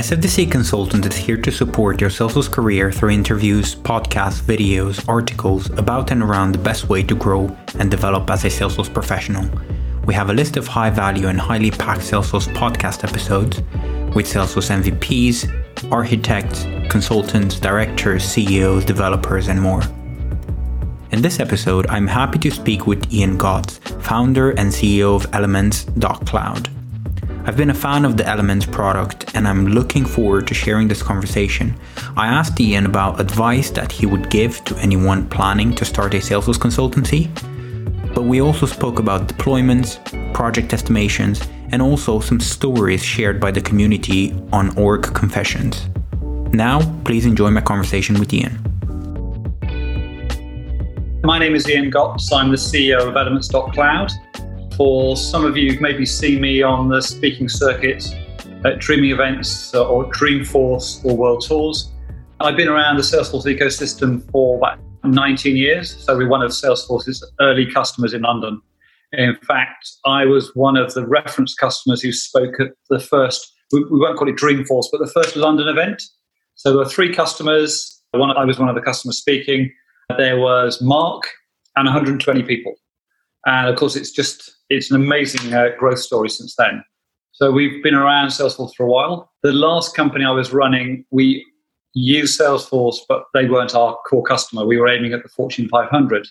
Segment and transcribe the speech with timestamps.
[0.00, 6.10] SFDC Consultant is here to support your Salesforce career through interviews, podcasts, videos, articles about
[6.10, 9.44] and around the best way to grow and develop as a Salesforce professional.
[10.06, 13.58] We have a list of high value and highly packed Salesforce podcast episodes
[14.14, 19.82] with Salesforce MVPs, architects, consultants, directors, CEOs, developers, and more.
[21.10, 26.79] In this episode, I'm happy to speak with Ian Gotts, founder and CEO of Elements.cloud.
[27.42, 31.02] I've been a fan of the Elements product and I'm looking forward to sharing this
[31.02, 31.74] conversation.
[32.14, 36.18] I asked Ian about advice that he would give to anyone planning to start a
[36.18, 37.28] Salesforce consultancy,
[38.14, 39.98] but we also spoke about deployments,
[40.34, 41.40] project estimations,
[41.72, 45.88] and also some stories shared by the community on Org Confessions.
[46.52, 48.58] Now, please enjoy my conversation with Ian.
[51.24, 52.30] My name is Ian Gotts.
[52.32, 54.12] I'm the CEO of Elements.cloud.
[54.80, 58.02] For some of you, maybe seen me on the speaking circuit
[58.64, 61.92] at Dreamin' events uh, or Dreamforce or World Tours.
[62.40, 67.22] I've been around the Salesforce ecosystem for about 19 years, so we're one of Salesforce's
[67.42, 68.58] early customers in London.
[69.12, 73.84] In fact, I was one of the reference customers who spoke at the first, we
[73.90, 76.02] won't call it Dreamforce, but the first London event.
[76.54, 78.02] So there were three customers.
[78.12, 79.70] One, I was one of the customers speaking.
[80.16, 81.24] There was Mark
[81.76, 82.76] and 120 people.
[83.44, 86.82] And of course, it's just it's an amazing uh, growth story since then.
[87.32, 89.30] So we've been around Salesforce for a while.
[89.42, 91.44] The last company I was running, we
[91.94, 94.64] used Salesforce, but they weren't our core customer.
[94.64, 96.26] We were aiming at the Fortune 500.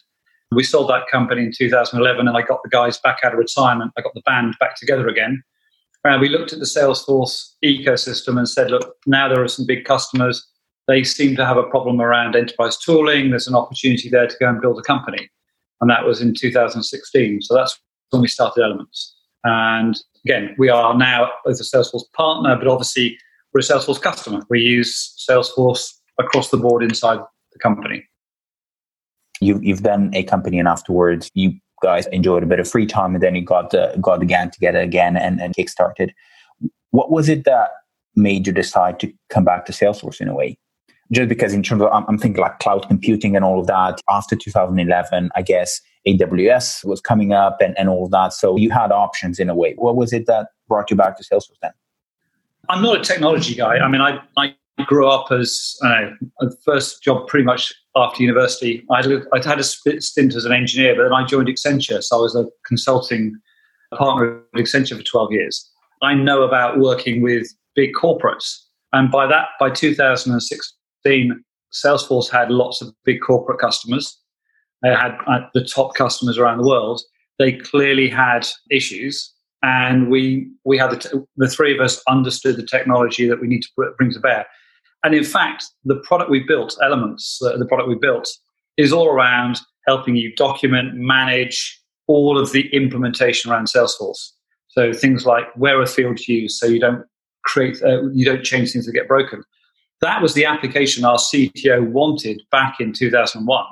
[0.52, 3.92] We sold that company in 2011, and I got the guys back out of retirement.
[3.98, 5.44] I got the band back together again.
[6.06, 9.84] And we looked at the Salesforce ecosystem and said, look, now there are some big
[9.84, 10.48] customers.
[10.88, 13.30] They seem to have a problem around enterprise tooling.
[13.30, 15.30] There's an opportunity there to go and build a company.
[15.82, 17.42] And that was in 2016.
[17.42, 17.78] So that's
[18.11, 19.15] when we started Elements.
[19.43, 23.17] And again, we are now both a Salesforce partner, but obviously
[23.53, 24.41] we're a Salesforce customer.
[24.49, 27.19] We use Salesforce across the board inside
[27.53, 28.05] the company.
[29.42, 33.15] You've, you've done a company and afterwards you guys enjoyed a bit of free time
[33.15, 36.09] and then you got the, got the gang together again and, and kickstarted.
[36.92, 37.69] What was it that
[38.15, 40.58] made you decide to come back to Salesforce in a way?
[41.11, 44.36] Just because in terms of, I'm, thinking like cloud computing and all of that after
[44.36, 48.33] 2011, I guess AWS was coming up and, and all of that.
[48.33, 49.73] So you had options in a way.
[49.77, 51.71] What was it that brought you back to Salesforce then?
[52.69, 53.77] I'm not a technology guy.
[53.80, 54.53] I mean, I, I
[54.86, 58.86] grew up as a first job pretty much after university.
[58.92, 62.03] I'd, I'd had a stint as an engineer, but then I joined Accenture.
[62.03, 63.36] So I was a consulting
[63.95, 65.69] partner at Accenture for 12 years.
[66.02, 68.59] I know about working with big corporates.
[68.93, 69.69] And by that, by
[71.09, 74.17] 2016, Salesforce had lots of big corporate customers.
[74.81, 77.02] They had uh, the top customers around the world.
[77.37, 82.58] They clearly had issues, and we we had the, t- the three of us understood
[82.58, 84.45] the technology that we need to bring to bear.
[85.03, 88.27] And in fact, the product we built, Elements, uh, the product we built,
[88.77, 94.31] is all around helping you document, manage all of the implementation around Salesforce.
[94.67, 97.05] So things like where a field used, so you don't
[97.45, 99.43] create, uh, you don't change things that get broken.
[100.02, 103.65] That was the application our CTO wanted back in 2001.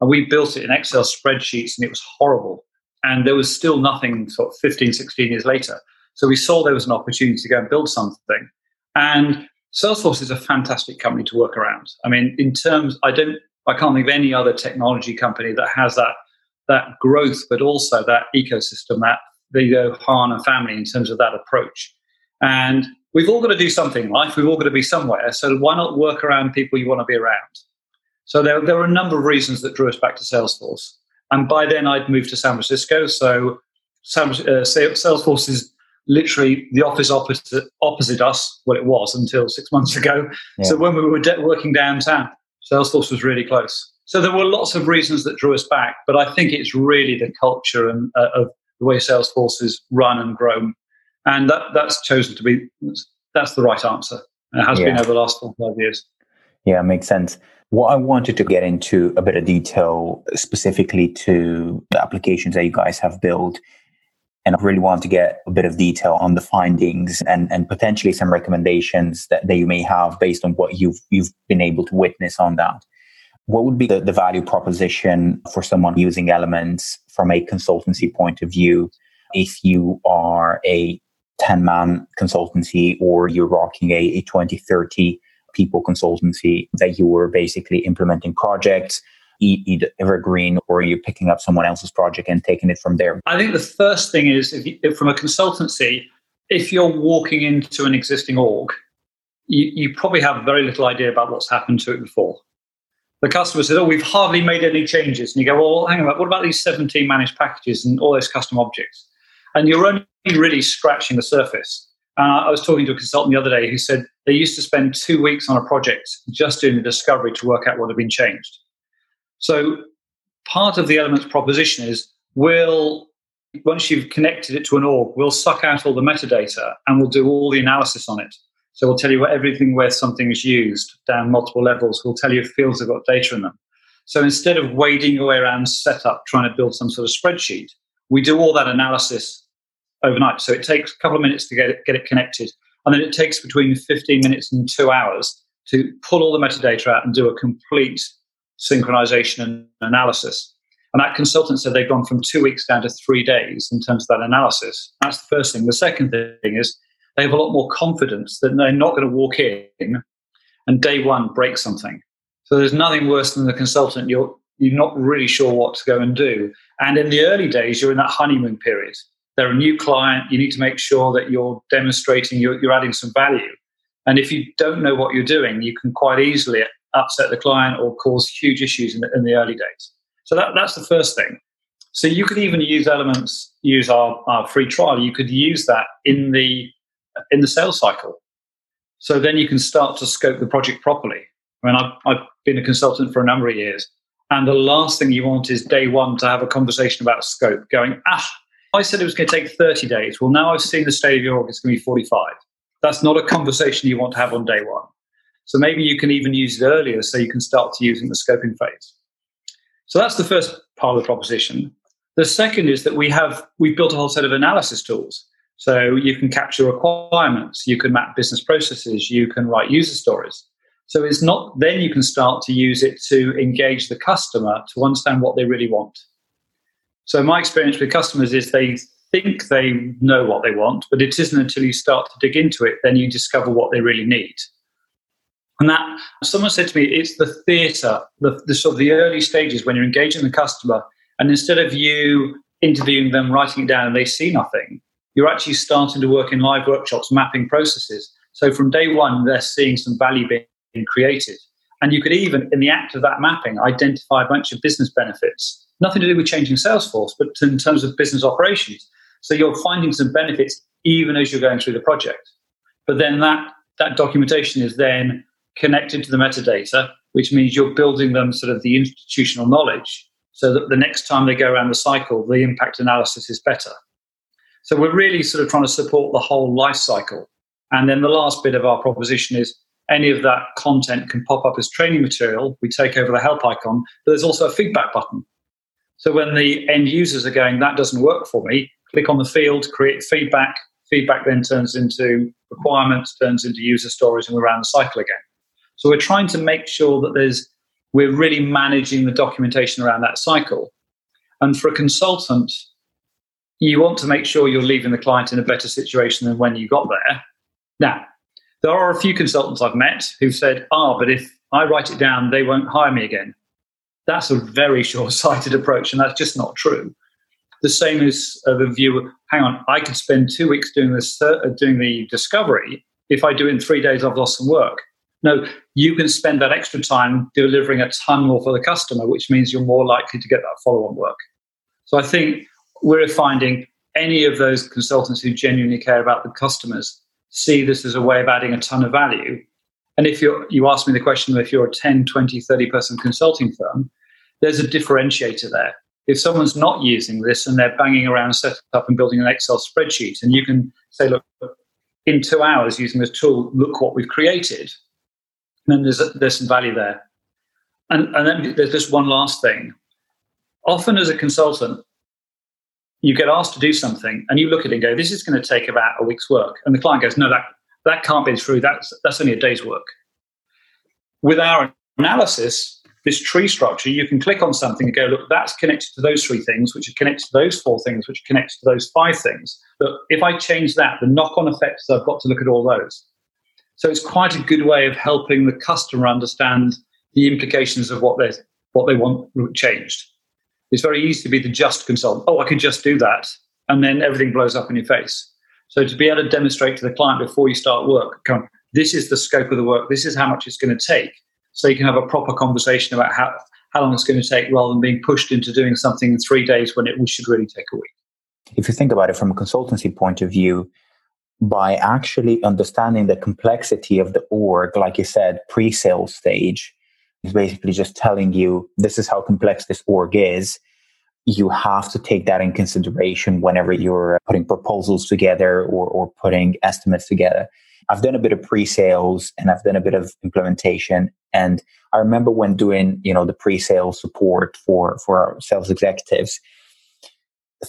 [0.00, 2.64] And we built it in Excel spreadsheets and it was horrible.
[3.04, 5.80] And there was still nothing sort of 15, 16 years later.
[6.14, 8.48] So we saw there was an opportunity to go and build something.
[8.96, 11.90] And Salesforce is a fantastic company to work around.
[12.04, 15.68] I mean, in terms, I don't, I can't think of any other technology company that
[15.74, 16.14] has that
[16.68, 19.18] that growth, but also that ecosystem, that
[19.50, 21.94] the Ohana family in terms of that approach.
[22.42, 24.36] And we've all got to do something in life.
[24.36, 25.32] We've all got to be somewhere.
[25.32, 27.48] So why not work around people you want to be around?
[28.24, 30.92] So there, there were a number of reasons that drew us back to Salesforce.
[31.30, 33.06] And by then, I'd moved to San Francisco.
[33.06, 33.60] So
[34.02, 35.72] San, uh, Salesforce is
[36.06, 40.28] literally the office opposite, opposite us, Well, it was until six months ago.
[40.58, 40.64] Yeah.
[40.64, 42.30] So when we were de- working downtown,
[42.70, 43.92] Salesforce was really close.
[44.06, 47.18] So there were lots of reasons that drew us back, but I think it's really
[47.18, 48.48] the culture and uh, of
[48.80, 50.74] the way Salesforce is run and grown,
[51.28, 52.68] and that that's chosen to be
[53.34, 54.18] that's the right answer.
[54.52, 54.86] And it has yeah.
[54.86, 56.04] been over the last four five years.
[56.64, 57.38] Yeah, makes sense.
[57.70, 62.64] What I wanted to get into a bit of detail specifically to the applications that
[62.64, 63.60] you guys have built.
[64.46, 67.68] And I really want to get a bit of detail on the findings and, and
[67.68, 71.84] potentially some recommendations that, that you may have based on what you've you've been able
[71.84, 72.82] to witness on that.
[73.44, 78.40] What would be the, the value proposition for someone using elements from a consultancy point
[78.40, 78.90] of view
[79.34, 80.98] if you are a
[81.38, 85.20] 10 man consultancy or you're rocking a, a 20, 30
[85.54, 89.02] people consultancy that you were basically implementing projects
[89.40, 93.20] either evergreen or you're picking up someone else's project and taking it from there?
[93.26, 96.04] I think the first thing is if you, from a consultancy,
[96.48, 98.72] if you're walking into an existing org,
[99.46, 102.38] you, you probably have very little idea about what's happened to it before.
[103.20, 105.34] The customer says, Oh, we've hardly made any changes.
[105.34, 108.28] And you go, Well, hang on, what about these 17 managed packages and all those
[108.28, 109.06] custom objects?
[109.54, 111.86] And you're only really scratching the surface.
[112.18, 114.62] Uh, I was talking to a consultant the other day who said they used to
[114.62, 117.96] spend two weeks on a project just doing the discovery to work out what had
[117.96, 118.58] been changed.
[119.38, 119.84] So
[120.46, 123.06] part of the elements proposition is we'll
[123.64, 127.08] once you've connected it to an org, we'll suck out all the metadata and we'll
[127.08, 128.34] do all the analysis on it.
[128.72, 132.02] So we'll tell you everything where something is used down multiple levels.
[132.04, 133.58] We'll tell you if fields have got data in them.
[134.04, 137.68] So instead of wading your way around setup trying to build some sort of spreadsheet,
[138.10, 139.44] we do all that analysis
[140.02, 140.40] overnight.
[140.40, 142.50] So it takes a couple of minutes to get it, get it connected.
[142.86, 146.86] And then it takes between 15 minutes and two hours to pull all the metadata
[146.86, 148.00] out and do a complete
[148.58, 150.54] synchronization and analysis.
[150.94, 154.04] And that consultant said they've gone from two weeks down to three days in terms
[154.04, 154.92] of that analysis.
[155.02, 155.66] That's the first thing.
[155.66, 156.78] The second thing is
[157.16, 160.02] they have a lot more confidence that they're not going to walk in
[160.66, 162.00] and day one break something.
[162.44, 164.08] So there's nothing worse than the consultant.
[164.08, 166.52] You're you're not really sure what to go and do.
[166.80, 168.94] And in the early days, you're in that honeymoon period.
[169.36, 170.30] They're a new client.
[170.30, 173.54] You need to make sure that you're demonstrating you're, you're adding some value.
[174.06, 176.62] And if you don't know what you're doing, you can quite easily
[176.94, 179.92] upset the client or cause huge issues in the, in the early days.
[180.24, 181.38] So that, that's the first thing.
[181.92, 185.00] So you could even use elements, use our, our free trial.
[185.00, 186.68] You could use that in the
[187.30, 188.14] in the sales cycle.
[188.98, 191.22] So then you can start to scope the project properly.
[191.62, 193.88] I mean, I've, I've been a consultant for a number of years,
[194.30, 197.68] and the last thing you want is day one to have a conversation about scope.
[197.70, 198.28] Going, ah,
[198.74, 200.20] I said it was going to take 30 days.
[200.20, 202.20] Well, now I've seen the state of your org, it's going to be 45.
[202.82, 204.84] That's not a conversation you want to have on day one.
[205.46, 208.02] So maybe you can even use it earlier so you can start to use it
[208.02, 208.94] in the scoping phase.
[209.86, 211.74] So that's the first part of the proposition.
[212.16, 215.24] The second is that we have we've built a whole set of analysis tools.
[215.56, 220.44] So you can capture requirements, you can map business processes, you can write user stories.
[220.88, 224.84] So it's not then you can start to use it to engage the customer to
[224.84, 225.98] understand what they really want.
[227.04, 228.76] So my experience with customers is they
[229.12, 232.64] think they know what they want, but it isn't until you start to dig into
[232.64, 234.34] it then you discover what they really need.
[235.60, 239.20] And that someone said to me, it's the theatre, the, the sort of the early
[239.20, 240.84] stages when you're engaging the customer,
[241.18, 244.80] and instead of you interviewing them, writing it down, and they see nothing,
[245.14, 248.12] you're actually starting to work in live workshops, mapping processes.
[248.32, 250.44] So from day one, they're seeing some value being
[250.86, 251.36] created.
[251.80, 254.90] And you could even, in the act of that mapping, identify a bunch of business
[254.90, 255.66] benefits.
[255.80, 258.88] Nothing to do with changing Salesforce, but in terms of business operations.
[259.20, 262.30] So you're finding some benefits even as you're going through the project.
[262.86, 265.24] But then that, that documentation is then
[265.56, 270.52] connected to the metadata, which means you're building them sort of the institutional knowledge so
[270.54, 273.72] that the next time they go around the cycle, the impact analysis is better.
[274.62, 277.28] So we're really sort of trying to support the whole life cycle.
[277.70, 279.56] And then the last bit of our proposition is
[279.90, 282.58] any of that content can pop up as training material.
[282.60, 285.24] We take over the help icon, but there's also a feedback button.
[285.96, 289.24] So when the end users are going, that doesn't work for me, click on the
[289.24, 290.54] field, create feedback.
[290.90, 295.16] Feedback then turns into requirements, turns into user stories, and we're around the cycle again.
[295.76, 297.48] So we're trying to make sure that there's
[297.92, 300.70] we're really managing the documentation around that cycle.
[301.40, 302.52] And for a consultant,
[303.60, 306.56] you want to make sure you're leaving the client in a better situation than when
[306.56, 307.22] you got there.
[307.80, 308.04] Now,
[308.62, 311.98] there are a few consultants I've met who've said, ah, but if I write it
[311.98, 313.34] down, they won't hire me again.
[314.06, 316.94] That's a very short sighted approach, and that's just not true.
[317.62, 321.20] The same as uh, the view hang on, I could spend two weeks doing this,
[321.20, 322.84] uh, doing the discovery.
[323.10, 324.78] If I do it in three days, I've lost some work.
[325.22, 325.44] No,
[325.74, 329.52] you can spend that extra time delivering a ton more for the customer, which means
[329.52, 331.16] you're more likely to get that follow on work.
[331.86, 332.46] So I think
[332.82, 333.66] we're finding
[333.96, 338.20] any of those consultants who genuinely care about the customers see this as a way
[338.20, 339.42] of adding a ton of value.
[339.96, 342.96] And if you you ask me the question if you're a 10, 20, 30 person
[342.98, 343.90] consulting firm,
[344.40, 345.74] there's a differentiator there.
[346.06, 349.58] If someone's not using this and they're banging around setting up and building an Excel
[349.58, 351.22] spreadsheet, and you can say, look,
[352.06, 354.72] in two hours using this tool, look what we've created,
[355.66, 357.02] then there's, there's some value there.
[357.90, 359.74] And, and then there's just one last thing.
[360.66, 361.84] Often, as a consultant,
[363.02, 365.22] you get asked to do something and you look at it and go, this is
[365.22, 366.56] going to take about a week's work.
[366.64, 367.44] And the client goes, no, that,
[367.84, 368.60] that can't be true.
[368.60, 369.86] That's, that's only a day's work.
[371.22, 375.54] With our analysis, this tree structure, you can click on something and go, look, that's
[375.56, 378.58] connected to those three things, which are connected to those four things, which are connected
[378.60, 379.58] to those five things.
[379.78, 382.64] But if I change that, the knock on effects, I've got to look at all
[382.64, 383.04] those.
[383.76, 386.76] So it's quite a good way of helping the customer understand
[387.14, 388.30] the implications of what they
[388.72, 390.04] what they want changed.
[390.70, 392.24] It's very easy to be the just consultant.
[392.28, 393.26] Oh, I can just do that,
[393.68, 395.30] and then everything blows up in your face.
[395.68, 398.94] So to be able to demonstrate to the client before you start work, come, this
[398.94, 401.12] is the scope of the work, this is how much it's going to take.
[401.52, 403.32] So you can have a proper conversation about how,
[403.70, 406.44] how long it's going to take rather than being pushed into doing something in three
[406.44, 407.90] days when it should really take a week.
[408.56, 410.70] If you think about it from a consultancy point of view,
[411.40, 416.74] by actually understanding the complexity of the org, like you said, pre sale stage,
[417.28, 420.58] is basically just telling you this is how complex this org is.
[421.26, 426.56] You have to take that in consideration whenever you're putting proposals together or, or putting
[426.62, 427.48] estimates together.
[427.90, 431.10] I've done a bit of pre-sales and I've done a bit of implementation.
[431.32, 436.40] And I remember when doing, you know, the pre-sale support for, for our sales executives,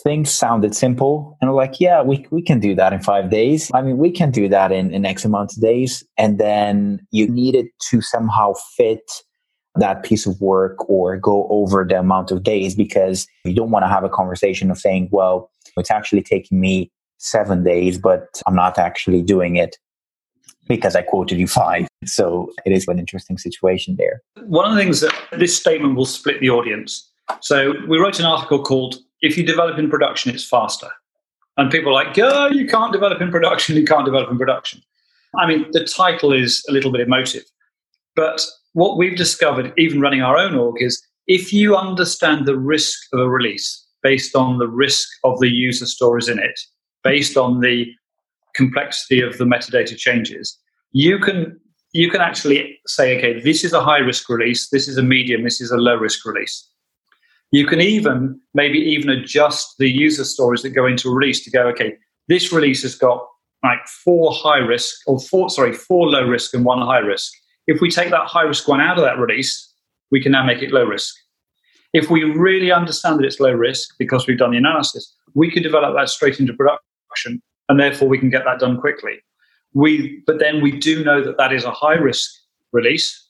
[0.03, 3.71] things sounded simple and like, yeah, we, we can do that in five days.
[3.73, 6.03] I mean, we can do that in, in X amount of days.
[6.17, 9.09] And then you needed to somehow fit
[9.79, 13.83] that piece of work or go over the amount of days because you don't want
[13.83, 18.55] to have a conversation of saying, well, it's actually taking me seven days, but I'm
[18.55, 19.77] not actually doing it
[20.67, 21.87] because I quoted you five.
[22.05, 24.21] So it is an interesting situation there.
[24.45, 27.09] One of the things that this statement will split the audience.
[27.41, 30.89] So we wrote an article called If You Develop in Production, It's Faster.
[31.57, 34.81] And people are like, oh, you can't develop in production, you can't develop in production.
[35.37, 37.43] I mean, the title is a little bit emotive.
[38.15, 38.41] But
[38.73, 43.19] what we've discovered, even running our own org, is if you understand the risk of
[43.19, 46.59] a release based on the risk of the user stories in it,
[47.03, 47.85] based on the
[48.55, 50.57] complexity of the metadata changes,
[50.91, 51.59] you can
[51.93, 55.43] you can actually say, okay, this is a high risk release, this is a medium,
[55.43, 56.67] this is a low risk release.
[57.51, 61.51] You can even maybe even adjust the user stories that go into a release to
[61.51, 61.93] go, okay,
[62.27, 63.25] this release has got
[63.63, 67.33] like four high risk or four sorry four low risk and one high risk.
[67.69, 69.71] If we take that high risk one out of that release,
[70.09, 71.15] we can now make it low risk.
[71.93, 75.61] If we really understand that it's low risk because we've done the analysis, we can
[75.61, 79.19] develop that straight into production and therefore we can get that done quickly.
[79.73, 82.31] We, but then we do know that that is a high risk
[82.71, 83.23] release,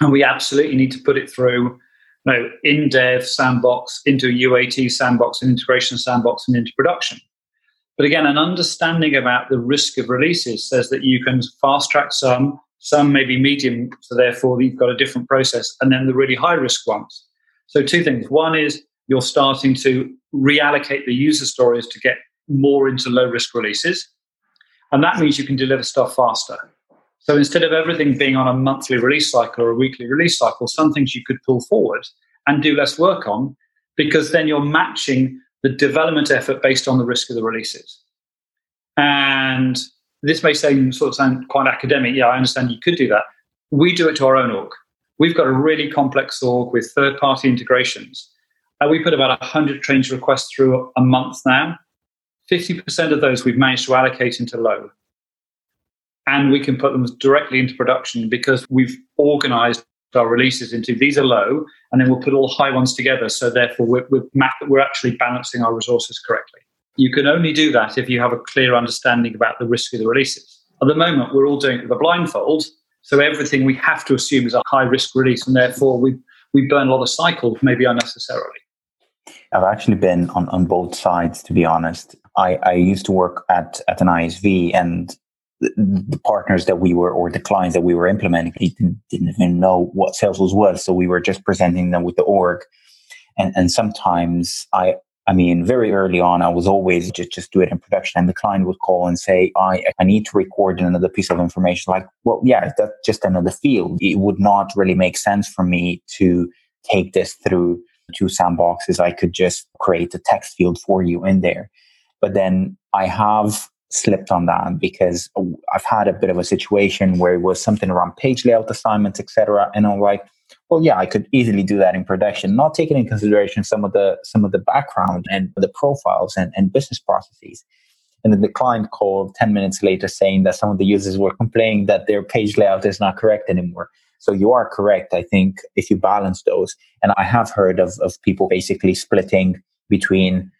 [0.00, 1.78] and we absolutely need to put it through,
[2.26, 7.18] you know, in dev sandbox, into a UAT sandbox, an integration sandbox, and into production.
[7.96, 12.12] But again, an understanding about the risk of releases says that you can fast track
[12.12, 16.14] some, some may be medium, so therefore you've got a different process, and then the
[16.14, 17.24] really high risk ones.
[17.68, 18.28] So, two things.
[18.28, 22.16] One is you're starting to reallocate the user stories to get
[22.48, 24.08] more into low risk releases.
[24.90, 26.56] And that means you can deliver stuff faster.
[27.20, 30.66] So instead of everything being on a monthly release cycle or a weekly release cycle,
[30.66, 32.04] some things you could pull forward
[32.46, 33.56] and do less work on
[33.96, 38.02] because then you're matching the development effort based on the risk of the releases.
[38.96, 39.80] And
[40.22, 42.14] this may seem sort of sound quite academic.
[42.14, 43.24] Yeah, I understand you could do that.
[43.70, 44.70] We do it to our own org.
[45.18, 48.28] We've got a really complex org with third party integrations.
[48.80, 51.78] And we put about 100 change requests through a month now.
[52.50, 54.90] 50% of those we've managed to allocate into low.
[56.26, 61.16] And we can put them directly into production because we've organized our releases into these
[61.16, 63.28] are low, and then we'll put all high ones together.
[63.28, 66.60] So therefore, we're, we're, we're actually balancing our resources correctly.
[66.96, 70.00] You can only do that if you have a clear understanding about the risk of
[70.00, 70.60] the releases.
[70.82, 72.64] At the moment, we're all doing it with a blindfold.
[73.02, 76.16] So everything we have to assume is a high risk release, and therefore we,
[76.52, 78.58] we burn a lot of cycles, maybe unnecessarily.
[79.52, 82.16] I've actually been on, on both sides, to be honest.
[82.36, 85.14] I, I used to work at, at an ISV and
[85.60, 89.60] the, partners that we were, or the clients that we were implementing, didn't, didn't even
[89.60, 90.84] know what Salesforce was.
[90.84, 92.62] So we were just presenting them with the org.
[93.38, 94.96] And, and sometimes I,
[95.28, 98.18] I mean, very early on, I was always just, just do it in production.
[98.18, 101.38] And the client would call and say, I, I need to record another piece of
[101.38, 101.92] information.
[101.92, 103.98] Like, well, yeah, that's just another field.
[104.00, 106.50] It would not really make sense for me to
[106.90, 107.80] take this through
[108.16, 108.98] two sandboxes.
[108.98, 111.70] I could just create a text field for you in there.
[112.20, 115.30] But then I have slipped on that because
[115.72, 119.20] I've had a bit of a situation where it was something around page layout assignments,
[119.20, 119.70] etc.
[119.74, 120.24] And I'm like,
[120.72, 123.92] well, yeah, I could easily do that in production, not taking in consideration some of
[123.92, 127.62] the some of the background and the profiles and, and business processes.
[128.24, 131.34] And then the client called 10 minutes later saying that some of the users were
[131.34, 133.90] complaining that their page layout is not correct anymore.
[134.18, 135.12] So you are correct.
[135.12, 139.60] I think if you balance those, and I have heard of, of people basically splitting
[139.90, 140.50] between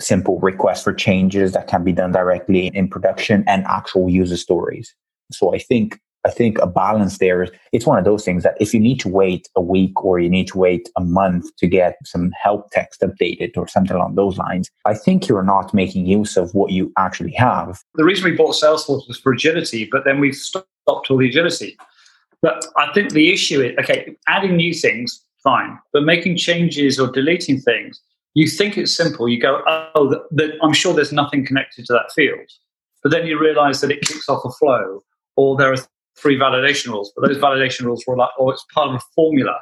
[0.00, 4.92] simple requests for changes that can be done directly in production and actual user stories.
[5.30, 8.72] So I think I think a balance there it's one of those things that if
[8.72, 11.96] you need to wait a week or you need to wait a month to get
[12.04, 16.36] some help text updated or something along those lines, I think you're not making use
[16.36, 17.80] of what you actually have.
[17.94, 21.76] The reason we bought Salesforce was for agility, but then we've stopped all the agility.
[22.42, 27.10] But I think the issue is okay, adding new things, fine, but making changes or
[27.10, 28.00] deleting things,
[28.34, 29.28] you think it's simple.
[29.28, 32.48] You go, oh, the, the, I'm sure there's nothing connected to that field.
[33.02, 35.02] But then you realize that it kicks off a flow
[35.36, 35.76] or there are
[36.16, 39.58] three validation rules, but those validation rules were like, or it's part of a formula.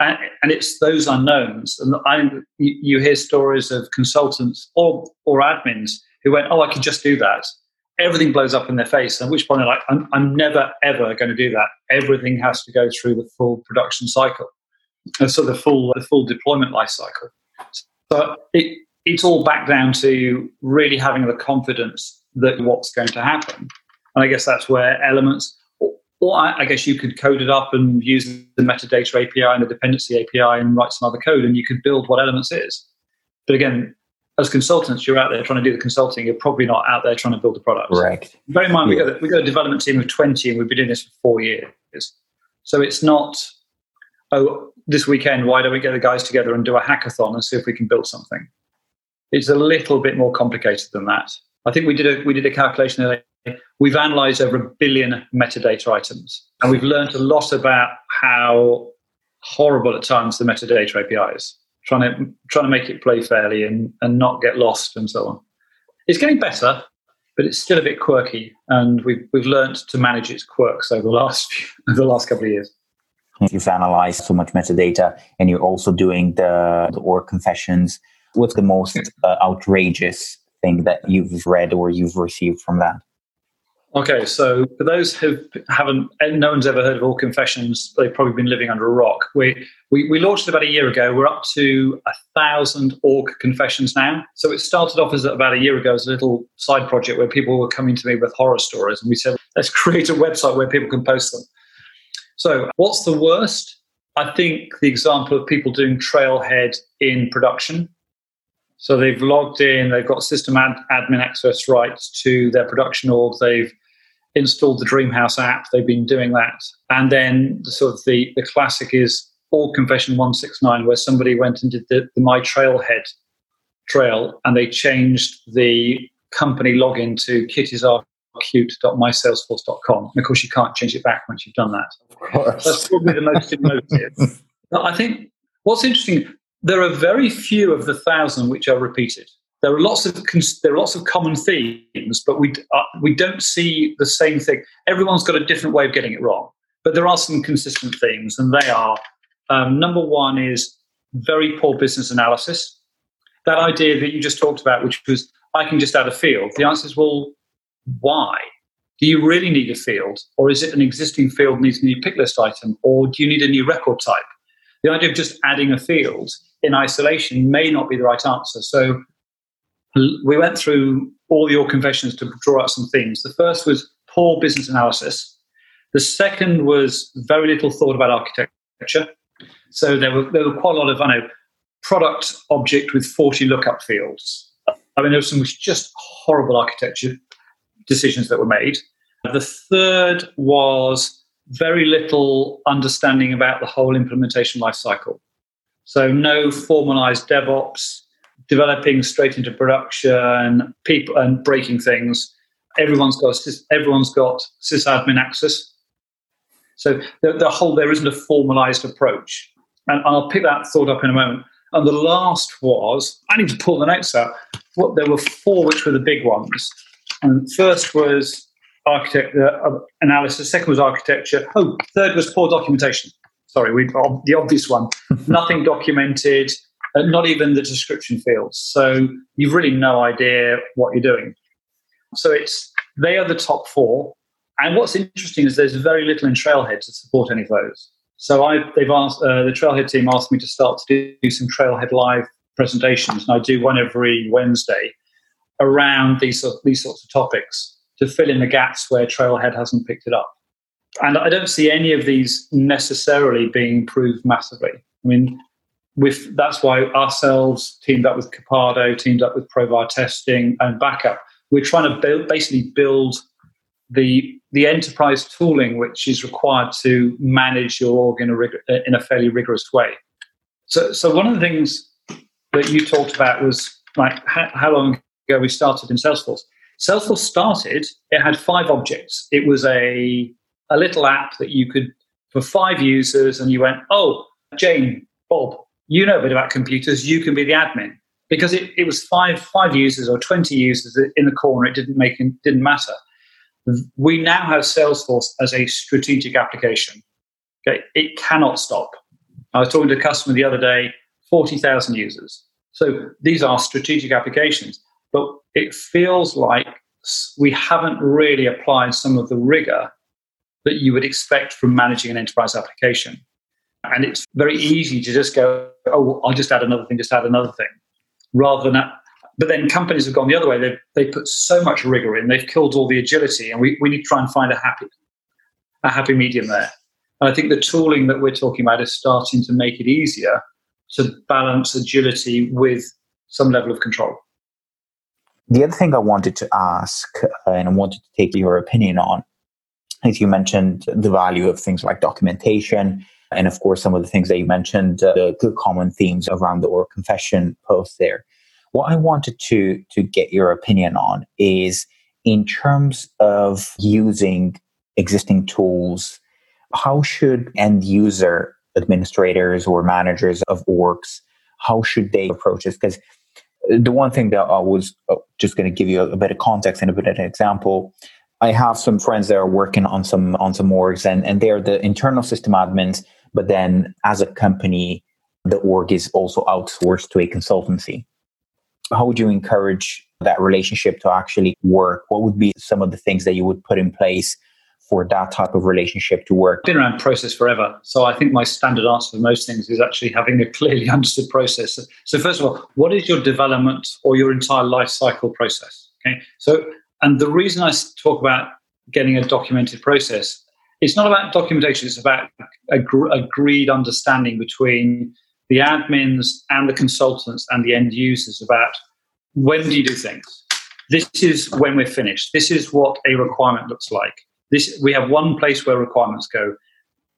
[0.00, 1.76] And, and it's those unknowns.
[1.80, 5.90] And I, you hear stories of consultants or, or admins
[6.22, 7.44] who went, oh, I could just do that.
[7.98, 9.20] Everything blows up in their face.
[9.20, 11.66] At which point they're like, I'm, I'm never, ever going to do that.
[11.90, 14.46] Everything has to go through the full production cycle.
[15.18, 17.30] And so the full, the full deployment life cycle.
[18.12, 23.22] So it, it's all back down to really having the confidence that what's going to
[23.22, 23.66] happen.
[24.14, 25.57] And I guess that's where elements,
[26.20, 28.24] or I, I, guess you could code it up and use
[28.56, 31.82] the metadata API and the dependency API and write some other code, and you could
[31.82, 32.86] build what Elements is.
[33.46, 33.94] But again,
[34.38, 36.26] as consultants, you're out there trying to do the consulting.
[36.26, 37.92] You're probably not out there trying to build the product.
[37.92, 38.34] Right.
[38.48, 39.04] Bear in mind, yeah.
[39.04, 41.10] we got we got a development team of 20, and we've been doing this for
[41.22, 41.72] four years.
[42.62, 43.36] So it's not,
[44.32, 47.42] oh, this weekend, why don't we get the guys together and do a hackathon and
[47.42, 48.46] see if we can build something?
[49.32, 51.30] It's a little bit more complicated than that.
[51.66, 53.04] I think we did a we did a calculation
[53.80, 57.90] We've analyzed over a billion metadata items, and we've learned a lot about
[58.20, 58.88] how
[59.42, 61.56] horrible at times the metadata API is.
[61.86, 65.26] Trying to trying to make it play fairly and, and not get lost and so
[65.26, 65.40] on.
[66.06, 66.82] It's getting better,
[67.36, 71.02] but it's still a bit quirky, and we've we've learned to manage its quirks over
[71.02, 72.70] the last few, the last couple of years.
[73.52, 78.00] You've analyzed so much metadata, and you're also doing the, the org confessions.
[78.34, 82.96] What's the most uh, outrageous thing that you've read or you've received from that?
[83.94, 85.38] Okay, so for those who
[85.70, 87.94] haven't, no one's ever heard of Org Confessions.
[87.96, 89.24] They've probably been living under a rock.
[89.34, 91.14] We we, we launched about a year ago.
[91.14, 94.24] We're up to a thousand org confessions now.
[94.34, 97.28] So it started off as about a year ago as a little side project where
[97.28, 100.56] people were coming to me with horror stories, and we said let's create a website
[100.56, 101.42] where people can post them.
[102.36, 103.74] So what's the worst?
[104.16, 107.88] I think the example of people doing Trailhead in production.
[108.78, 113.34] So they've logged in, they've got system ad, admin access rights to their production org,
[113.40, 113.72] they've
[114.34, 116.60] installed the Dreamhouse app, they've been doing that.
[116.88, 121.62] And then the sort of the, the classic is Org Confession 169, where somebody went
[121.62, 123.02] and did the, the My Trailhead
[123.88, 125.98] trail and they changed the
[126.30, 130.10] company login to kittysarcute.mysalesforce.com.
[130.14, 131.90] And of course, you can't change it back once you've done that.
[132.62, 134.42] That's probably the most emotive.
[134.72, 136.30] I think what's interesting,
[136.62, 139.30] there are very few of the thousand which are repeated.
[139.62, 140.14] There are lots of
[140.62, 144.62] there are lots of common themes, but we uh, we don't see the same thing.
[144.86, 146.48] Everyone's got a different way of getting it wrong,
[146.84, 148.96] but there are some consistent themes, and they are
[149.50, 150.76] um, number one is
[151.14, 152.80] very poor business analysis.
[153.46, 156.52] That idea that you just talked about, which was I can just add a field.
[156.56, 157.32] The answer is well,
[158.00, 158.36] why?
[159.00, 162.00] Do you really need a field, or is it an existing field needs a new
[162.00, 164.24] pick list item, or do you need a new record type?
[164.84, 166.30] The idea of just adding a field
[166.62, 168.62] in isolation may not be the right answer.
[168.62, 169.02] So
[170.24, 173.22] we went through all your confessions to draw out some themes.
[173.22, 175.36] The first was poor business analysis.
[175.92, 179.08] The second was very little thought about architecture.
[179.70, 181.28] So there were there were quite a lot of I know
[181.82, 184.50] product object with 40 lookup fields.
[184.96, 187.16] I mean, there were some just horrible architecture
[187.86, 188.78] decisions that were made.
[189.32, 195.18] The third was very little understanding about the whole implementation lifecycle.
[195.88, 198.02] So no formalized DevOps,
[198.46, 202.30] developing straight into production, people and breaking things.
[202.78, 203.34] Everyone's got
[203.72, 205.72] everyone's got sysadmin access.
[206.76, 209.50] So the, the whole there isn't a formalized approach,
[209.86, 211.44] and I'll pick that thought up in a moment.
[211.72, 214.34] And the last was I need to pull the notes out.
[214.74, 216.70] What there were four, which were the big ones.
[217.22, 218.46] And first was
[218.84, 220.50] architect uh, analysis.
[220.50, 221.48] Second was architecture.
[221.56, 223.10] Oh, third was poor documentation
[223.48, 224.88] sorry, we the obvious one.
[225.26, 226.52] Nothing documented,
[226.94, 228.58] uh, not even the description fields.
[228.58, 231.34] So you've really no idea what you're doing.
[232.14, 234.14] So it's they are the top four.
[234.60, 237.90] And what's interesting is there's very little in Trailhead to support any of those.
[238.16, 241.46] So I, they've asked uh, the Trailhead team asked me to start to do some
[241.56, 242.24] Trailhead live
[242.56, 244.92] presentations, and I do one every Wednesday
[245.60, 250.06] around these these sorts of topics to fill in the gaps where Trailhead hasn't picked
[250.06, 250.32] it up
[251.02, 254.70] and I don't see any of these necessarily being improved massively.
[254.70, 255.40] I mean,
[255.96, 261.20] with that's why ourselves teamed up with Copado, teamed up with Provar Testing and Backup.
[261.50, 263.16] We're trying to build, basically build
[263.90, 268.94] the the enterprise tooling which is required to manage your org in a rig- in
[268.94, 269.90] a fairly rigorous way.
[270.66, 271.90] So, so one of the things
[272.52, 276.40] that you talked about was like how, how long ago we started in Salesforce.
[276.78, 279.26] Salesforce started; it had five objects.
[279.32, 280.32] It was a
[280.70, 281.92] a little app that you could
[282.30, 284.24] for five users, and you went, "Oh,
[284.56, 287.08] Jane, Bob, you know a bit about computers.
[287.08, 287.96] You can be the admin."
[288.28, 291.68] Because it, it was five five users or twenty users in the corner.
[291.70, 292.92] It didn't make it didn't matter.
[293.96, 297.02] We now have Salesforce as a strategic application.
[297.66, 298.90] Okay, it cannot stop.
[299.52, 300.92] I was talking to a customer the other day,
[301.30, 302.44] 40,000 users.
[302.72, 304.80] So these are strategic applications,
[305.12, 306.66] but it feels like
[307.38, 309.90] we haven't really applied some of the rigor
[310.68, 313.16] that you would expect from managing an enterprise application.
[313.84, 317.24] And it's very easy to just go, oh, I'll just add another thing, just add
[317.24, 317.72] another thing,
[318.34, 318.92] rather than that.
[319.38, 320.58] But then companies have gone the other way.
[320.58, 323.88] They've, they put so much rigor in, they've killed all the agility, and we, we
[323.88, 324.86] need to try and find a happy,
[325.84, 326.70] a happy medium there.
[327.20, 330.42] And I think the tooling that we're talking about is starting to make it easier
[330.94, 332.84] to balance agility with
[333.28, 334.16] some level of control.
[335.48, 338.98] The other thing I wanted to ask, uh, and I wanted to take your opinion
[338.98, 339.22] on,
[340.04, 344.08] is you mentioned the value of things like documentation, and of course, some of the
[344.08, 348.24] things that you mentioned, uh, the common themes around the Org Confession post there.
[348.72, 351.86] What I wanted to to get your opinion on is
[352.24, 354.60] in terms of using
[354.96, 356.20] existing tools,
[356.74, 361.20] how should end user administrators or managers of orgs,
[361.58, 362.76] how should they approach this?
[362.76, 362.98] Because
[363.68, 366.30] the one thing that I was uh, just going to give you a, a bit
[366.30, 367.94] of context and a bit of an example.
[368.40, 371.60] I have some friends that are working on some on some orgs and, and they're
[371.60, 375.04] the internal system admins, but then as a company,
[375.44, 378.04] the org is also outsourced to a consultancy.
[378.92, 382.04] How would you encourage that relationship to actually work?
[382.08, 384.36] What would be some of the things that you would put in place
[384.88, 386.64] for that type of relationship to work?
[386.64, 387.78] Been around process forever.
[387.82, 391.28] So I think my standard answer for most things is actually having a clearly understood
[391.28, 391.78] process.
[392.04, 395.88] So first of all, what is your development or your entire life cycle process?
[396.06, 396.22] Okay.
[396.38, 396.64] So
[397.02, 398.48] and the reason I talk about
[398.90, 400.42] getting a documented process,
[400.80, 402.30] it's not about documentation, it's about
[402.70, 405.14] agreed understanding between
[405.48, 408.72] the admins and the consultants and the end users about
[409.34, 410.44] when do you do things?
[410.90, 412.30] This is when we're finished.
[412.32, 414.14] This is what a requirement looks like.
[414.50, 416.54] This we have one place where requirements go.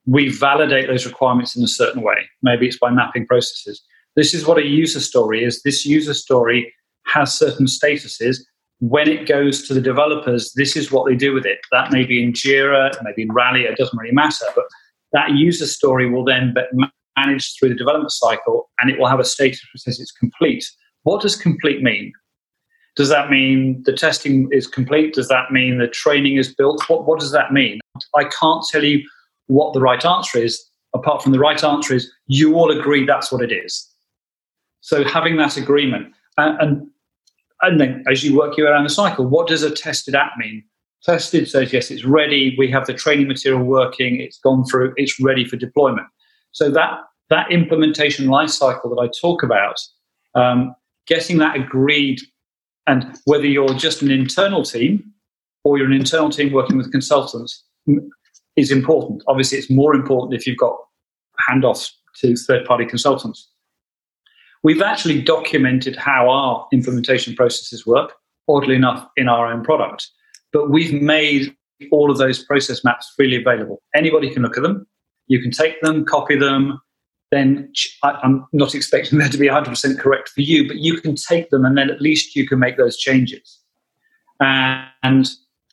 [0.06, 2.28] We validate those requirements in a certain way.
[2.42, 3.80] Maybe it's by mapping processes.
[4.16, 5.62] This is what a user story is.
[5.62, 6.74] This user story
[7.06, 8.38] has certain statuses.
[8.80, 11.58] When it goes to the developers, this is what they do with it.
[11.70, 14.46] That may be in Jira, maybe in Rally, it doesn't really matter.
[14.56, 14.64] But
[15.12, 16.84] that user story will then be
[17.16, 20.64] managed through the development cycle and it will have a status that says it's complete.
[21.02, 22.12] What does complete mean?
[22.96, 25.14] Does that mean the testing is complete?
[25.14, 26.82] Does that mean the training is built?
[26.88, 27.80] What, what does that mean?
[28.16, 29.02] I can't tell you
[29.46, 30.62] what the right answer is,
[30.94, 33.88] apart from the right answer is you all agree that's what it is.
[34.80, 36.89] So having that agreement, and, and,
[37.62, 40.32] and then as you work your way around the cycle, what does a tested app
[40.38, 40.64] mean?
[41.02, 42.54] Tested says, yes, it's ready.
[42.58, 44.20] We have the training material working.
[44.20, 44.92] It's gone through.
[44.96, 46.06] It's ready for deployment.
[46.52, 49.76] So that that implementation life cycle that I talk about,
[50.34, 50.74] um,
[51.06, 52.20] getting that agreed
[52.86, 55.12] and whether you're just an internal team
[55.64, 57.64] or you're an internal team working with consultants
[58.56, 59.22] is important.
[59.28, 60.76] Obviously, it's more important if you've got
[61.48, 63.49] handoffs to third party consultants.
[64.62, 68.12] We've actually documented how our implementation processes work,
[68.48, 70.08] oddly enough, in our own product.
[70.52, 71.54] But we've made
[71.90, 73.82] all of those process maps freely available.
[73.94, 74.86] Anybody can look at them.
[75.28, 76.80] You can take them, copy them,
[77.30, 81.50] then I'm not expecting that to be 100% correct for you, but you can take
[81.50, 83.58] them and then at least you can make those changes.
[84.40, 85.28] And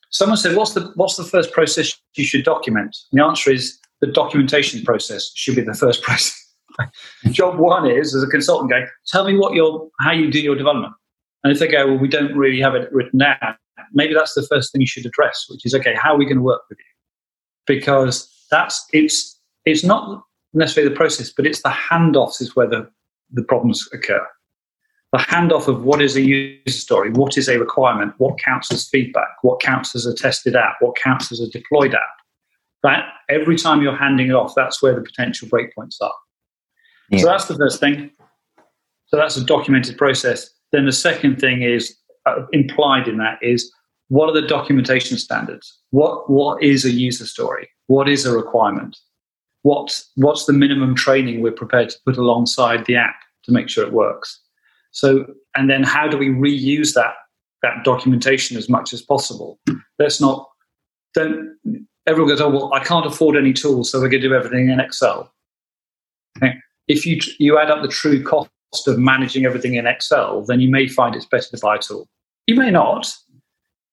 [0.10, 2.95] someone said, what's the, what's the first process you should document?
[3.12, 6.43] And the answer is the documentation process should be the first process.
[7.32, 10.56] Job one is, as a consultant, going, tell me what your, how you do your
[10.56, 10.94] development.
[11.44, 13.58] And if they go, well, we don't really have it written down,
[13.94, 16.38] maybe that's the first thing you should address, which is, okay, how are we going
[16.38, 16.86] to work with you?
[17.66, 22.90] Because that's, it's, it's not necessarily the process, but it's the handoffs is where the,
[23.32, 24.26] the problems occur.
[25.13, 28.88] The handoff of what is a user story, what is a requirement, what counts as
[28.88, 32.02] feedback, what counts as a tested app, what counts as a deployed app.
[32.84, 36.13] That every time you're handing it off, that's where the potential breakpoints are.
[37.10, 37.20] Yeah.
[37.20, 38.12] So that's the first thing.
[39.08, 40.50] So that's a documented process.
[40.72, 43.72] Then the second thing is uh, implied in that is
[44.10, 45.78] what are the documentation standards?
[45.91, 47.70] What what is a user story?
[47.88, 48.98] What is a requirement?
[49.67, 53.86] what's what's the minimum training we're prepared to put alongside the app to make sure
[53.86, 54.39] it works
[54.91, 57.15] so and then how do we reuse that
[57.63, 59.60] that documentation as much as possible
[60.00, 60.48] let's not
[61.13, 61.58] don't
[62.08, 64.70] everyone goes oh well i can't afford any tools so we're going to do everything
[64.70, 65.34] in excel
[66.38, 66.54] okay.
[66.88, 68.50] If you you add up the true cost
[68.88, 72.08] of managing everything in excel then you may find it's better to buy a tool.
[72.47, 73.13] You may not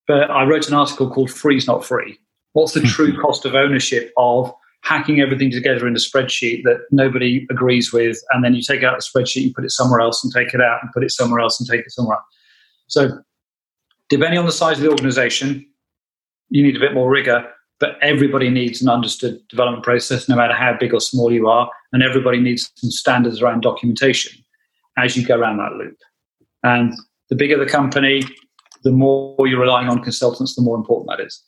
[0.06, 2.18] but i wrote an article called free is not free.
[2.52, 3.20] What's the true hmm.
[3.20, 4.52] cost of ownership of
[4.84, 8.96] hacking everything together in a spreadsheet that nobody agrees with, and then you take out
[8.98, 11.40] the spreadsheet, you put it somewhere else, and take it out, and put it somewhere
[11.40, 12.24] else, and take it somewhere else.
[12.86, 13.18] So,
[14.10, 15.66] depending on the size of the organization,
[16.50, 20.54] you need a bit more rigor, but everybody needs an understood development process, no matter
[20.54, 21.70] how big or small you are.
[21.92, 24.42] And everybody needs some standards around documentation
[24.96, 25.96] as you go around that loop.
[26.62, 26.94] And
[27.28, 28.22] the bigger the company,
[28.84, 31.42] the more you're relying on consultants, the more important that is.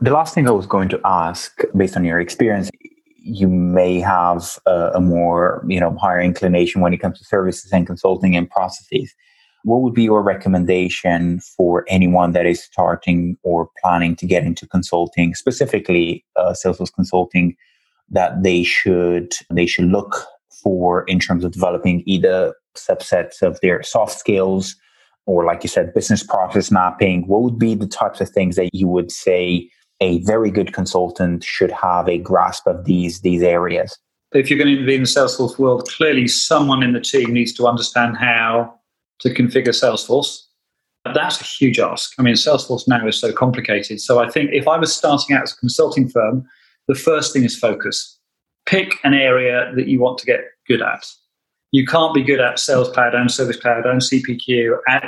[0.00, 2.70] The last thing I was going to ask, based on your experience,
[3.16, 7.72] you may have a, a, more, you know, higher inclination when it comes to services
[7.72, 9.12] and consulting and processes.
[9.64, 14.66] What would be your recommendation for anyone that is starting or planning to get into
[14.66, 17.56] consulting, specifically uh, Salesforce consulting,
[18.10, 20.24] that they should they should look
[20.62, 24.76] for in terms of developing either subsets of their soft skills
[25.26, 27.26] or, like you said, business process mapping?
[27.26, 29.68] What would be the types of things that you would say
[30.00, 33.98] a very good consultant should have a grasp of these these areas?
[34.32, 37.52] If you're going to be in the Salesforce world, clearly someone in the team needs
[37.54, 38.77] to understand how
[39.20, 40.42] to configure Salesforce.
[41.14, 42.12] That's a huge ask.
[42.18, 44.00] I mean, Salesforce now is so complicated.
[44.00, 46.46] So I think if I was starting out as a consulting firm,
[46.86, 48.18] the first thing is focus.
[48.66, 51.06] Pick an area that you want to get good at.
[51.72, 55.04] You can't be good at Sales Cloud and Service Cloud and CPQ and,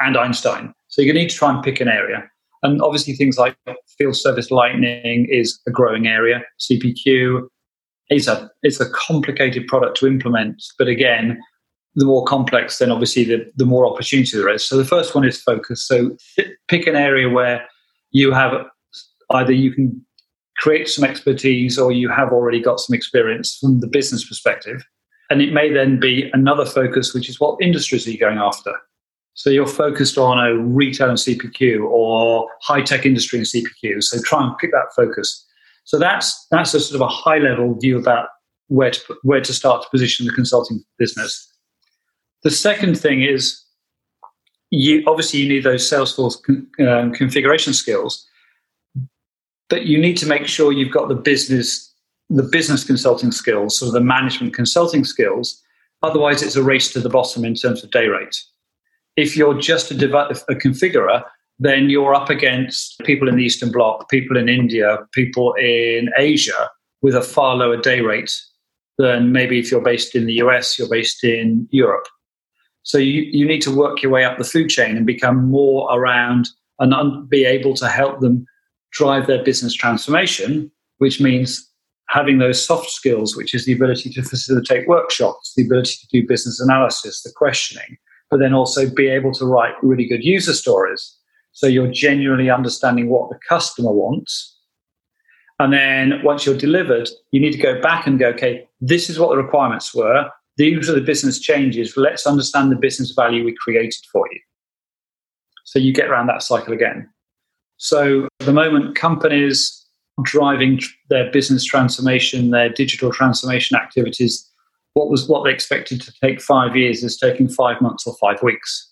[0.00, 0.74] and Einstein.
[0.88, 2.28] So you need to try and pick an area.
[2.62, 3.56] And obviously, things like
[3.96, 6.42] field service lightning is a growing area.
[6.58, 7.48] CPQ
[8.10, 11.40] is a it's a complicated product to implement, but again,
[11.94, 14.64] the more complex, then obviously the, the more opportunity there is.
[14.64, 15.86] So the first one is focus.
[15.86, 16.16] So
[16.68, 17.66] pick an area where
[18.12, 18.52] you have
[19.32, 20.04] either you can
[20.58, 24.84] create some expertise or you have already got some experience from the business perspective.
[25.30, 28.74] And it may then be another focus, which is what industries are you going after?
[29.34, 34.02] So you're focused on a retail and CPQ or high tech industry and CPQ.
[34.02, 35.46] So try and pick that focus.
[35.84, 38.28] So that's that's a sort of a high level view about
[38.66, 41.46] where to where to start to position the consulting business.
[42.42, 43.62] The second thing is
[44.70, 46.36] you obviously you need those Salesforce
[46.86, 48.26] um, configuration skills,
[49.68, 51.90] but you need to make sure you've got the business
[52.30, 55.60] the business consulting skills, so the management consulting skills.
[56.02, 58.42] Otherwise, it's a race to the bottom in terms of day rate.
[59.16, 61.24] If you're just a, dev- a configurer,
[61.58, 66.70] then you're up against people in the Eastern Bloc, people in India, people in Asia
[67.02, 68.32] with a far lower day rate
[68.96, 72.06] than maybe if you're based in the US, you're based in Europe.
[72.82, 75.88] So you, you need to work your way up the food chain and become more
[75.94, 78.46] around and un- be able to help them
[78.92, 81.68] drive their business transformation, which means
[82.08, 86.26] having those soft skills, which is the ability to facilitate workshops, the ability to do
[86.26, 87.96] business analysis, the questioning,
[88.30, 91.16] but then also be able to write really good user stories.
[91.52, 94.56] So you're genuinely understanding what the customer wants.
[95.60, 99.18] And then once you're delivered, you need to go back and go, okay, this is
[99.18, 100.30] what the requirements were.
[100.60, 101.96] These are the business changes.
[101.96, 104.38] Let's understand the business value we created for you.
[105.64, 107.08] So you get around that cycle again.
[107.78, 109.86] So at the moment, companies
[110.22, 114.46] driving their business transformation, their digital transformation activities,
[114.92, 118.42] what was what they expected to take five years is taking five months or five
[118.42, 118.86] weeks.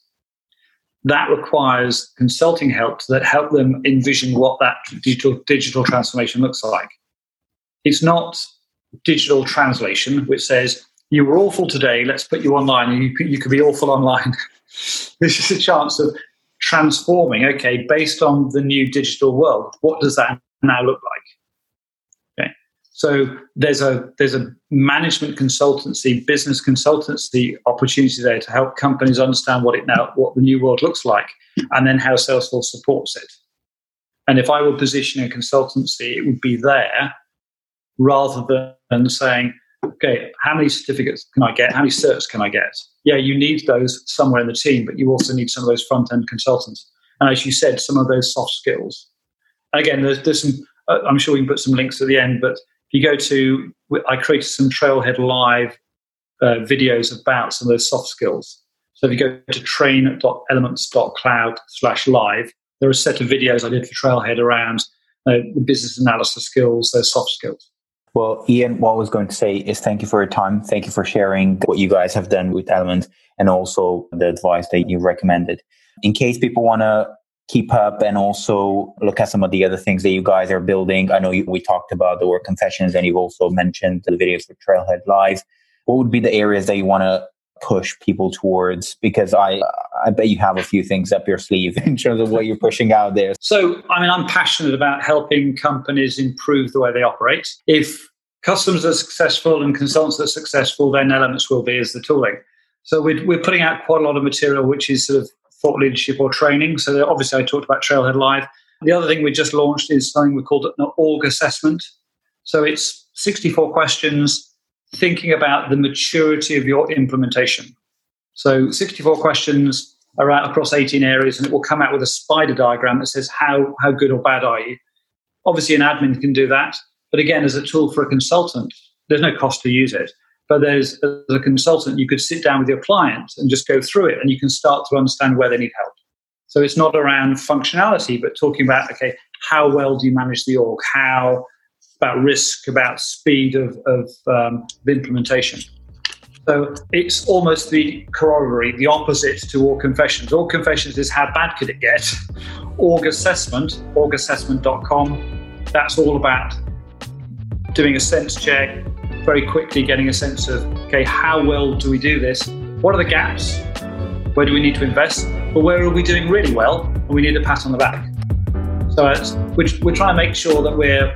[1.04, 6.88] That requires consulting help that help them envision what that digital digital transformation looks like.
[7.85, 8.42] It's not
[9.04, 12.05] digital translation, which says you were awful today.
[12.05, 14.35] Let's put you online, you could, you could be awful online.
[15.21, 16.14] this is a chance of
[16.61, 17.44] transforming.
[17.44, 22.47] Okay, based on the new digital world, what does that now look like?
[22.47, 22.53] Okay.
[22.92, 29.64] So there's a there's a management consultancy, business consultancy opportunity there to help companies understand
[29.64, 31.29] what it now what the new world looks like,
[31.73, 33.33] and then how Salesforce supports it.
[34.27, 37.14] And if I were positioning a consultancy, it would be there
[37.97, 41.72] rather than saying, okay, how many certificates can I get?
[41.72, 42.74] How many certs can I get?
[43.04, 45.84] Yeah, you need those somewhere in the team, but you also need some of those
[45.84, 46.90] front end consultants.
[47.20, 49.08] And as you said, some of those soft skills
[49.72, 50.52] again, there's, there's some,
[50.88, 53.16] uh, I'm sure we can put some links at the end, but if you go
[53.16, 53.72] to,
[54.08, 55.78] I created some Trailhead Live
[56.40, 58.62] uh, videos about some of those soft skills.
[58.94, 63.68] So if you go to train.elements.cloud slash live, there are a set of videos I
[63.68, 64.80] did for Trailhead around
[65.26, 67.70] uh, the business analysis skills, those soft skills.
[68.18, 70.61] Well, Ian, what I was going to say is thank you for your time.
[70.61, 73.07] Thank you for sharing what you guys have done with Element
[73.38, 75.62] and also the advice that you recommended.
[76.02, 77.09] In case people want to
[77.46, 80.59] keep up and also look at some of the other things that you guys are
[80.59, 81.12] building.
[81.12, 84.46] I know you, we talked about the org confessions and you've also mentioned the videos
[84.46, 85.44] for Trailhead Live.
[85.85, 87.24] What would be the areas that you want to
[87.61, 88.97] push people towards?
[89.01, 89.61] Because I,
[90.05, 92.57] I bet you have a few things up your sleeve in terms of what you're
[92.57, 93.35] pushing out there.
[93.40, 97.49] So, I mean, I'm passionate about helping companies improve the way they operate.
[97.66, 98.09] If
[98.42, 102.37] customers are successful and consultants are successful, then elements will be as the tooling.
[102.83, 105.79] So we're, we're putting out quite a lot of material which is sort of thought
[105.79, 106.79] leadership or training.
[106.79, 108.47] So obviously, I talked about Trailhead Live.
[108.83, 111.85] The other thing we just launched is something we called an org assessment.
[112.44, 114.47] So it's 64 questions
[114.94, 117.66] thinking about the maturity of your implementation.
[118.35, 122.07] So 64 questions are out across 18 areas and it will come out with a
[122.07, 124.77] spider diagram that says how, how good or bad are you.
[125.44, 126.77] Obviously, an admin can do that.
[127.11, 128.72] But again, as a tool for a consultant,
[129.09, 130.11] there's no cost to use it.
[130.48, 133.81] But there's, as a consultant, you could sit down with your client and just go
[133.81, 135.92] through it and you can start to understand where they need help.
[136.46, 139.14] So it's not around functionality, but talking about, okay,
[139.48, 140.81] how well do you manage the org?
[140.92, 141.44] How
[142.00, 145.61] about risk, about speed of, of, um, of implementation?
[146.48, 150.32] So it's almost the corollary, the opposite to Org Confessions.
[150.32, 152.11] Org Confessions is how bad could it get?
[152.78, 156.54] Org Assessment, orgassessment.com, that's all about
[157.74, 158.82] doing a sense check,
[159.24, 162.48] very quickly getting a sense of, okay, how well do we do this?
[162.80, 163.58] What are the gaps?
[164.34, 165.28] Where do we need to invest?
[165.52, 166.84] But where are we doing really well?
[166.84, 168.06] And we need a pat on the back.
[168.90, 169.12] So
[169.54, 171.14] we're, we're trying to make sure that we're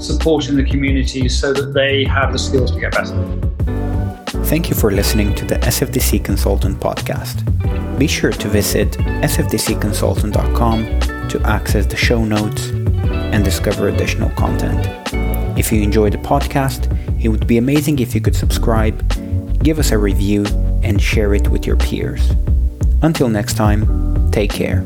[0.00, 3.14] supporting the community so that they have the skills to get better.
[4.44, 7.98] Thank you for listening to the SFDC Consultant podcast.
[7.98, 14.86] Be sure to visit sfdcconsultant.com to access the show notes and discover additional content.
[15.58, 16.90] If you enjoyed the podcast,
[17.22, 20.44] it would be amazing if you could subscribe, give us a review,
[20.82, 22.30] and share it with your peers.
[23.02, 24.84] Until next time, take care.